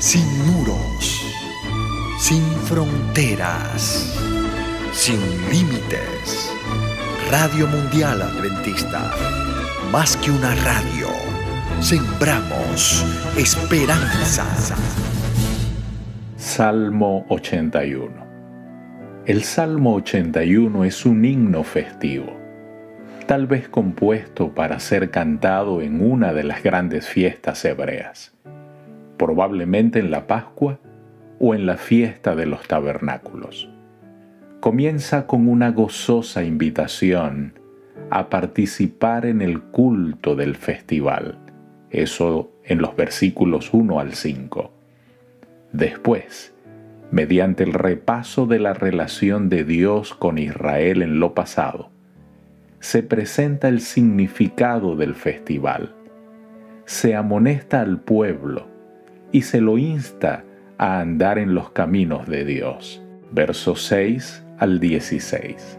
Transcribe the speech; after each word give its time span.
sin 0.00 0.24
muros, 0.46 1.22
sin 2.18 2.42
fronteras, 2.64 4.18
sin 4.92 5.20
límites. 5.50 6.50
Radio 7.30 7.66
Mundial 7.66 8.22
Adventista, 8.22 9.12
más 9.92 10.16
que 10.16 10.30
una 10.30 10.54
radio, 10.54 11.08
sembramos 11.80 13.04
esperanza. 13.36 14.46
Salmo 16.38 17.26
81 17.28 18.26
El 19.26 19.44
Salmo 19.44 19.96
81 19.96 20.84
es 20.86 21.04
un 21.04 21.26
himno 21.26 21.62
festivo, 21.62 22.38
tal 23.26 23.46
vez 23.46 23.68
compuesto 23.68 24.54
para 24.54 24.80
ser 24.80 25.10
cantado 25.10 25.82
en 25.82 26.00
una 26.00 26.32
de 26.32 26.44
las 26.44 26.62
grandes 26.62 27.06
fiestas 27.06 27.62
hebreas 27.66 28.32
probablemente 29.20 29.98
en 29.98 30.10
la 30.10 30.26
Pascua 30.26 30.78
o 31.38 31.54
en 31.54 31.66
la 31.66 31.76
fiesta 31.76 32.34
de 32.34 32.46
los 32.46 32.66
tabernáculos. 32.66 33.68
Comienza 34.60 35.26
con 35.26 35.46
una 35.46 35.72
gozosa 35.72 36.42
invitación 36.42 37.52
a 38.08 38.30
participar 38.30 39.26
en 39.26 39.42
el 39.42 39.60
culto 39.60 40.36
del 40.36 40.56
festival, 40.56 41.38
eso 41.90 42.50
en 42.64 42.80
los 42.80 42.96
versículos 42.96 43.74
1 43.74 44.00
al 44.00 44.14
5. 44.14 44.72
Después, 45.74 46.54
mediante 47.10 47.62
el 47.62 47.74
repaso 47.74 48.46
de 48.46 48.58
la 48.58 48.72
relación 48.72 49.50
de 49.50 49.64
Dios 49.64 50.14
con 50.14 50.38
Israel 50.38 51.02
en 51.02 51.20
lo 51.20 51.34
pasado, 51.34 51.90
se 52.78 53.02
presenta 53.02 53.68
el 53.68 53.82
significado 53.82 54.96
del 54.96 55.14
festival. 55.14 55.94
Se 56.86 57.14
amonesta 57.14 57.82
al 57.82 58.00
pueblo 58.00 58.69
y 59.32 59.42
se 59.42 59.60
lo 59.60 59.78
insta 59.78 60.44
a 60.78 61.00
andar 61.00 61.38
en 61.38 61.54
los 61.54 61.70
caminos 61.70 62.26
de 62.26 62.44
Dios. 62.44 63.02
Versos 63.32 63.82
6 63.84 64.44
al 64.58 64.80
16. 64.80 65.78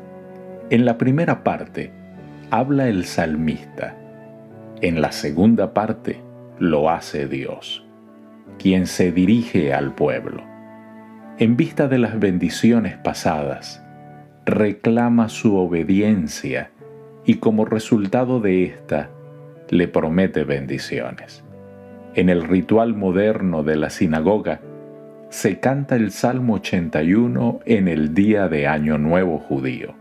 En 0.70 0.86
la 0.86 0.98
primera 0.98 1.44
parte 1.44 1.92
habla 2.50 2.88
el 2.88 3.06
salmista. 3.06 3.98
En 4.82 5.02
la 5.02 5.12
segunda 5.12 5.74
parte 5.74 6.22
lo 6.60 6.90
hace 6.90 7.28
Dios, 7.28 7.86
quien 8.58 8.88
se 8.88 9.12
dirige 9.12 9.74
al 9.74 9.94
pueblo. 9.94 10.44
En 11.38 11.58
vista 11.58 11.88
de 11.88 11.98
las 11.98 12.20
bendiciones 12.20 12.98
pasadas, 12.98 13.84
reclama 14.46 15.30
su 15.30 15.56
obediencia 15.58 16.72
y 17.26 17.36
como 17.36 17.66
resultado 17.66 18.40
de 18.40 18.64
esta, 18.66 19.10
le 19.70 19.88
promete 19.88 20.44
bendiciones. 20.44 21.44
En 22.14 22.28
el 22.28 22.44
ritual 22.44 22.94
moderno 22.94 23.64
de 23.64 23.78
la 23.78 23.90
sinagoga, 23.90 24.60
se 25.30 25.62
canta 25.62 25.96
el 25.96 26.12
Salmo 26.12 26.56
81 26.56 27.62
en 27.64 27.88
el 27.88 28.14
día 28.14 28.50
de 28.50 28.68
Año 28.68 28.98
Nuevo 28.98 29.40
judío. 29.40 29.94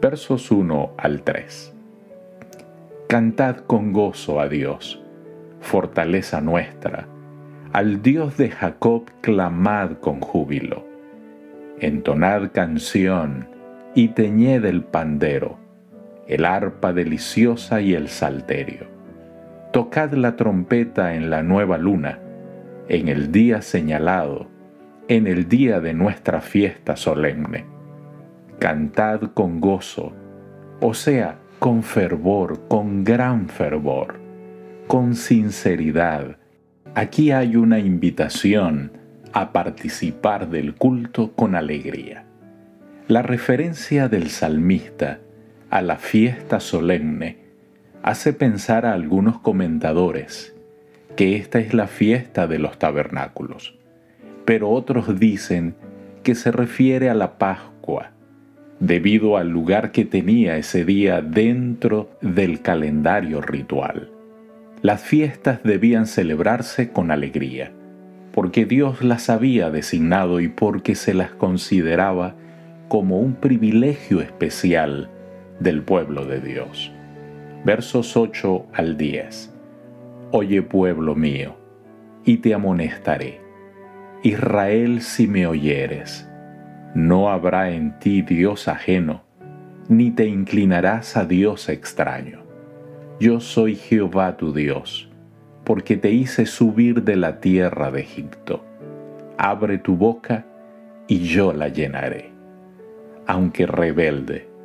Versos 0.00 0.52
1 0.52 0.92
al 0.96 1.22
3. 1.22 1.74
Cantad 3.08 3.56
con 3.56 3.92
gozo 3.92 4.38
a 4.38 4.48
Dios, 4.48 5.02
fortaleza 5.60 6.40
nuestra. 6.40 7.08
Al 7.72 8.02
Dios 8.02 8.36
de 8.36 8.50
Jacob 8.50 9.10
clamad 9.20 9.98
con 9.98 10.20
júbilo. 10.20 10.86
Entonad 11.80 12.52
canción 12.52 13.48
y 13.96 14.08
teñed 14.08 14.64
el 14.64 14.84
pandero, 14.84 15.58
el 16.28 16.44
arpa 16.44 16.92
deliciosa 16.92 17.80
y 17.80 17.94
el 17.94 18.06
salterio 18.06 18.95
tocad 19.76 20.14
la 20.14 20.36
trompeta 20.36 21.16
en 21.16 21.28
la 21.28 21.42
nueva 21.42 21.76
luna, 21.76 22.18
en 22.88 23.08
el 23.08 23.30
día 23.30 23.60
señalado, 23.60 24.48
en 25.06 25.26
el 25.26 25.50
día 25.50 25.80
de 25.80 25.92
nuestra 25.92 26.40
fiesta 26.40 26.96
solemne. 26.96 27.66
Cantad 28.58 29.20
con 29.34 29.60
gozo, 29.60 30.14
o 30.80 30.94
sea, 30.94 31.40
con 31.58 31.82
fervor, 31.82 32.68
con 32.68 33.04
gran 33.04 33.50
fervor, 33.50 34.18
con 34.86 35.14
sinceridad. 35.14 36.38
Aquí 36.94 37.30
hay 37.30 37.56
una 37.56 37.78
invitación 37.78 38.92
a 39.34 39.52
participar 39.52 40.48
del 40.48 40.74
culto 40.74 41.32
con 41.32 41.54
alegría. 41.54 42.24
La 43.08 43.20
referencia 43.20 44.08
del 44.08 44.30
salmista 44.30 45.18
a 45.68 45.82
la 45.82 45.96
fiesta 45.96 46.60
solemne 46.60 47.45
hace 48.06 48.32
pensar 48.32 48.86
a 48.86 48.92
algunos 48.92 49.40
comentadores 49.40 50.54
que 51.16 51.34
esta 51.34 51.58
es 51.58 51.74
la 51.74 51.88
fiesta 51.88 52.46
de 52.46 52.60
los 52.60 52.78
tabernáculos, 52.78 53.76
pero 54.44 54.70
otros 54.70 55.18
dicen 55.18 55.74
que 56.22 56.36
se 56.36 56.52
refiere 56.52 57.10
a 57.10 57.14
la 57.14 57.36
Pascua, 57.36 58.12
debido 58.78 59.36
al 59.36 59.48
lugar 59.48 59.90
que 59.90 60.04
tenía 60.04 60.56
ese 60.56 60.84
día 60.84 61.20
dentro 61.20 62.08
del 62.20 62.62
calendario 62.62 63.40
ritual. 63.40 64.12
Las 64.82 65.02
fiestas 65.02 65.64
debían 65.64 66.06
celebrarse 66.06 66.92
con 66.92 67.10
alegría, 67.10 67.72
porque 68.32 68.66
Dios 68.66 69.02
las 69.02 69.28
había 69.30 69.70
designado 69.70 70.38
y 70.38 70.46
porque 70.46 70.94
se 70.94 71.12
las 71.12 71.32
consideraba 71.32 72.36
como 72.86 73.18
un 73.18 73.34
privilegio 73.34 74.20
especial 74.20 75.10
del 75.58 75.82
pueblo 75.82 76.24
de 76.24 76.40
Dios 76.40 76.92
versos 77.66 78.16
8 78.16 78.66
al 78.74 78.96
10. 78.96 79.52
Oye 80.30 80.62
pueblo 80.62 81.16
mío, 81.16 81.56
y 82.24 82.36
te 82.36 82.54
amonestaré. 82.54 83.40
Israel 84.22 85.00
si 85.00 85.26
me 85.26 85.48
oyeres, 85.48 86.30
no 86.94 87.28
habrá 87.28 87.70
en 87.70 87.98
ti 87.98 88.22
Dios 88.22 88.68
ajeno, 88.68 89.24
ni 89.88 90.12
te 90.12 90.26
inclinarás 90.26 91.16
a 91.16 91.24
Dios 91.24 91.68
extraño. 91.68 92.44
Yo 93.18 93.40
soy 93.40 93.74
Jehová 93.74 94.36
tu 94.36 94.52
Dios, 94.52 95.10
porque 95.64 95.96
te 95.96 96.12
hice 96.12 96.46
subir 96.46 97.02
de 97.02 97.16
la 97.16 97.40
tierra 97.40 97.90
de 97.90 98.02
Egipto. 98.02 98.64
Abre 99.38 99.78
tu 99.78 99.96
boca 99.96 100.46
y 101.08 101.18
yo 101.24 101.52
la 101.52 101.66
llenaré. 101.66 102.30
Aunque 103.26 103.66
rebelde, 103.66 104.55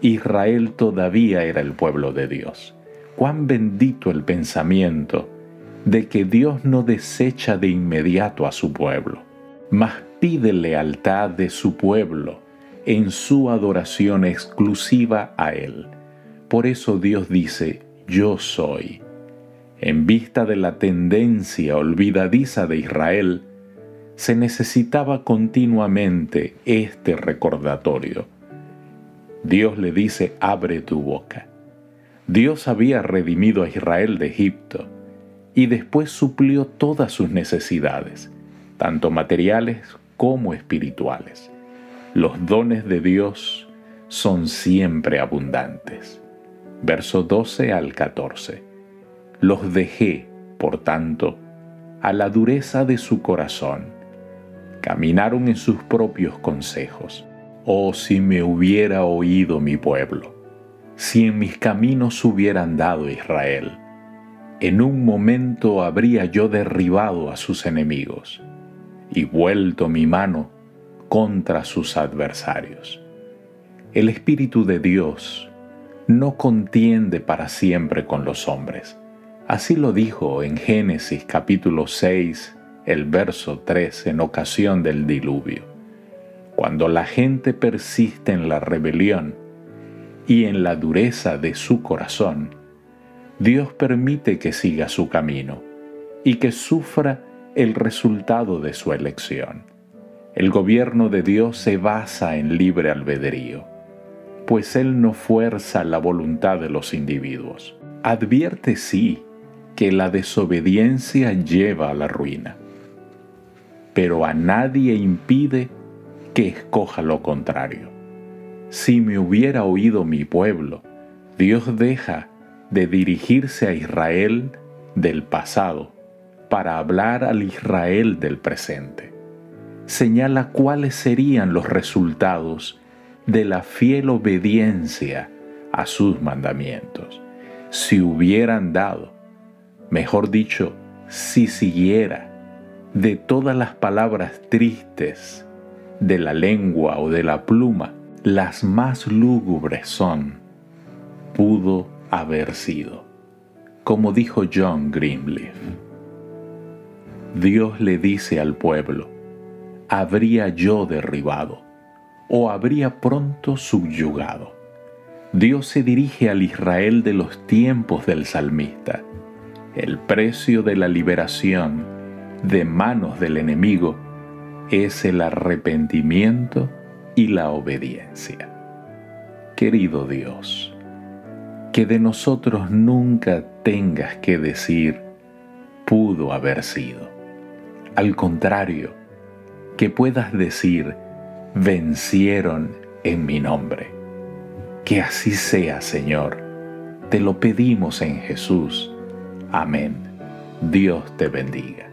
Israel 0.00 0.72
todavía 0.72 1.42
era 1.42 1.60
el 1.60 1.72
pueblo 1.72 2.12
de 2.12 2.28
Dios. 2.28 2.74
Cuán 3.16 3.48
bendito 3.48 4.10
el 4.10 4.22
pensamiento 4.22 5.28
de 5.84 6.06
que 6.06 6.24
Dios 6.24 6.64
no 6.64 6.82
desecha 6.84 7.56
de 7.56 7.68
inmediato 7.68 8.46
a 8.46 8.52
su 8.52 8.72
pueblo, 8.72 9.22
mas 9.70 9.94
pide 10.20 10.52
lealtad 10.52 11.30
de 11.30 11.50
su 11.50 11.76
pueblo 11.76 12.40
en 12.86 13.10
su 13.10 13.50
adoración 13.50 14.24
exclusiva 14.24 15.34
a 15.36 15.52
Él. 15.52 15.88
Por 16.48 16.66
eso 16.66 16.98
Dios 16.98 17.28
dice, 17.28 17.82
yo 18.06 18.38
soy. 18.38 19.02
En 19.80 20.06
vista 20.06 20.44
de 20.44 20.56
la 20.56 20.78
tendencia 20.78 21.76
olvidadiza 21.76 22.66
de 22.66 22.76
Israel, 22.78 23.42
se 24.14 24.34
necesitaba 24.36 25.24
continuamente 25.24 26.54
este 26.64 27.16
recordatorio 27.16 28.37
Dios 29.48 29.78
le 29.78 29.92
dice, 29.92 30.34
abre 30.40 30.82
tu 30.82 31.00
boca. 31.00 31.46
Dios 32.26 32.68
había 32.68 33.00
redimido 33.00 33.62
a 33.62 33.68
Israel 33.70 34.18
de 34.18 34.26
Egipto 34.26 34.86
y 35.54 35.64
después 35.64 36.10
suplió 36.10 36.66
todas 36.66 37.12
sus 37.12 37.30
necesidades, 37.30 38.30
tanto 38.76 39.10
materiales 39.10 39.96
como 40.18 40.52
espirituales. 40.52 41.50
Los 42.12 42.44
dones 42.44 42.84
de 42.84 43.00
Dios 43.00 43.66
son 44.08 44.48
siempre 44.48 45.18
abundantes. 45.18 46.20
Verso 46.82 47.22
12 47.22 47.72
al 47.72 47.94
14. 47.94 48.62
Los 49.40 49.72
dejé, 49.72 50.28
por 50.58 50.84
tanto, 50.84 51.38
a 52.02 52.12
la 52.12 52.28
dureza 52.28 52.84
de 52.84 52.98
su 52.98 53.22
corazón. 53.22 53.86
Caminaron 54.82 55.48
en 55.48 55.56
sus 55.56 55.82
propios 55.84 56.38
consejos 56.38 57.24
Oh, 57.70 57.92
si 57.92 58.18
me 58.18 58.42
hubiera 58.42 59.04
oído 59.04 59.60
mi 59.60 59.76
pueblo, 59.76 60.34
si 60.96 61.26
en 61.26 61.38
mis 61.38 61.58
caminos 61.58 62.24
hubiera 62.24 62.62
andado 62.62 63.10
Israel, 63.10 63.76
en 64.60 64.80
un 64.80 65.04
momento 65.04 65.84
habría 65.84 66.24
yo 66.24 66.48
derribado 66.48 67.30
a 67.30 67.36
sus 67.36 67.66
enemigos 67.66 68.40
y 69.10 69.26
vuelto 69.26 69.86
mi 69.86 70.06
mano 70.06 70.50
contra 71.10 71.62
sus 71.64 71.98
adversarios. 71.98 73.02
El 73.92 74.08
Espíritu 74.08 74.64
de 74.64 74.78
Dios 74.78 75.50
no 76.06 76.38
contiende 76.38 77.20
para 77.20 77.50
siempre 77.50 78.06
con 78.06 78.24
los 78.24 78.48
hombres. 78.48 78.98
Así 79.46 79.76
lo 79.76 79.92
dijo 79.92 80.42
en 80.42 80.56
Génesis 80.56 81.26
capítulo 81.26 81.86
6, 81.86 82.56
el 82.86 83.04
verso 83.04 83.58
3, 83.58 84.06
en 84.06 84.20
ocasión 84.20 84.82
del 84.82 85.06
diluvio. 85.06 85.67
Cuando 86.58 86.88
la 86.88 87.04
gente 87.04 87.54
persiste 87.54 88.32
en 88.32 88.48
la 88.48 88.58
rebelión 88.58 89.36
y 90.26 90.46
en 90.46 90.64
la 90.64 90.74
dureza 90.74 91.38
de 91.38 91.54
su 91.54 91.84
corazón, 91.84 92.56
Dios 93.38 93.72
permite 93.74 94.40
que 94.40 94.52
siga 94.52 94.88
su 94.88 95.08
camino 95.08 95.62
y 96.24 96.38
que 96.38 96.50
sufra 96.50 97.22
el 97.54 97.76
resultado 97.76 98.58
de 98.58 98.74
su 98.74 98.92
elección. 98.92 99.66
El 100.34 100.50
gobierno 100.50 101.08
de 101.08 101.22
Dios 101.22 101.58
se 101.58 101.76
basa 101.76 102.38
en 102.38 102.58
libre 102.58 102.90
albedrío, 102.90 103.64
pues 104.44 104.74
Él 104.74 105.00
no 105.00 105.12
fuerza 105.12 105.84
la 105.84 105.98
voluntad 105.98 106.58
de 106.58 106.70
los 106.70 106.92
individuos. 106.92 107.76
Advierte 108.02 108.74
sí 108.74 109.22
que 109.76 109.92
la 109.92 110.10
desobediencia 110.10 111.32
lleva 111.34 111.90
a 111.90 111.94
la 111.94 112.08
ruina, 112.08 112.56
pero 113.94 114.24
a 114.24 114.34
nadie 114.34 114.96
impide 114.96 115.77
que 116.38 116.46
escoja 116.46 117.02
lo 117.02 117.20
contrario. 117.20 117.90
Si 118.68 119.00
me 119.00 119.18
hubiera 119.18 119.64
oído 119.64 120.04
mi 120.04 120.24
pueblo, 120.24 120.84
Dios 121.36 121.76
deja 121.76 122.28
de 122.70 122.86
dirigirse 122.86 123.66
a 123.66 123.72
Israel 123.72 124.52
del 124.94 125.24
pasado 125.24 125.92
para 126.48 126.78
hablar 126.78 127.24
al 127.24 127.42
Israel 127.42 128.20
del 128.20 128.38
presente. 128.38 129.12
Señala 129.86 130.50
cuáles 130.50 130.94
serían 130.94 131.52
los 131.52 131.68
resultados 131.68 132.80
de 133.26 133.44
la 133.44 133.62
fiel 133.62 134.08
obediencia 134.08 135.30
a 135.72 135.86
sus 135.86 136.22
mandamientos. 136.22 137.20
Si 137.70 138.00
hubieran 138.00 138.72
dado, 138.72 139.12
mejor 139.90 140.30
dicho, 140.30 140.72
si 141.08 141.48
siguiera 141.48 142.30
de 142.94 143.16
todas 143.16 143.56
las 143.56 143.74
palabras 143.74 144.40
tristes 144.48 145.47
de 146.00 146.18
la 146.18 146.34
lengua 146.34 146.98
o 146.98 147.10
de 147.10 147.22
la 147.22 147.44
pluma, 147.44 147.92
las 148.22 148.64
más 148.64 149.06
lúgubres 149.06 149.88
son, 149.88 150.34
pudo 151.34 151.86
haber 152.10 152.54
sido, 152.54 153.04
como 153.84 154.12
dijo 154.12 154.44
John 154.52 154.90
Greenleaf. 154.90 155.56
Dios 157.34 157.80
le 157.80 157.98
dice 157.98 158.40
al 158.40 158.54
pueblo, 158.56 159.08
habría 159.88 160.48
yo 160.48 160.86
derribado 160.86 161.62
o 162.28 162.50
habría 162.50 163.00
pronto 163.00 163.56
subyugado. 163.56 164.54
Dios 165.32 165.66
se 165.66 165.82
dirige 165.82 166.30
al 166.30 166.42
Israel 166.42 167.02
de 167.02 167.12
los 167.12 167.46
tiempos 167.46 168.06
del 168.06 168.24
salmista. 168.24 169.02
El 169.74 169.98
precio 169.98 170.62
de 170.62 170.74
la 170.74 170.88
liberación 170.88 171.84
de 172.42 172.64
manos 172.64 173.20
del 173.20 173.36
enemigo 173.36 173.96
es 174.70 175.04
el 175.04 175.20
arrepentimiento 175.20 176.68
y 177.14 177.28
la 177.28 177.50
obediencia. 177.50 178.48
Querido 179.56 180.06
Dios, 180.06 180.74
que 181.72 181.86
de 181.86 181.98
nosotros 181.98 182.70
nunca 182.70 183.44
tengas 183.62 184.16
que 184.18 184.38
decir 184.38 185.00
pudo 185.86 186.32
haber 186.32 186.62
sido. 186.62 187.08
Al 187.96 188.14
contrario, 188.14 188.92
que 189.76 189.90
puedas 189.90 190.32
decir 190.32 190.94
vencieron 191.54 192.76
en 193.04 193.24
mi 193.24 193.40
nombre. 193.40 193.88
Que 194.84 195.00
así 195.00 195.32
sea, 195.32 195.80
Señor. 195.80 196.38
Te 197.10 197.20
lo 197.20 197.40
pedimos 197.40 198.02
en 198.02 198.20
Jesús. 198.20 198.92
Amén. 199.50 199.96
Dios 200.60 201.16
te 201.16 201.28
bendiga. 201.28 201.87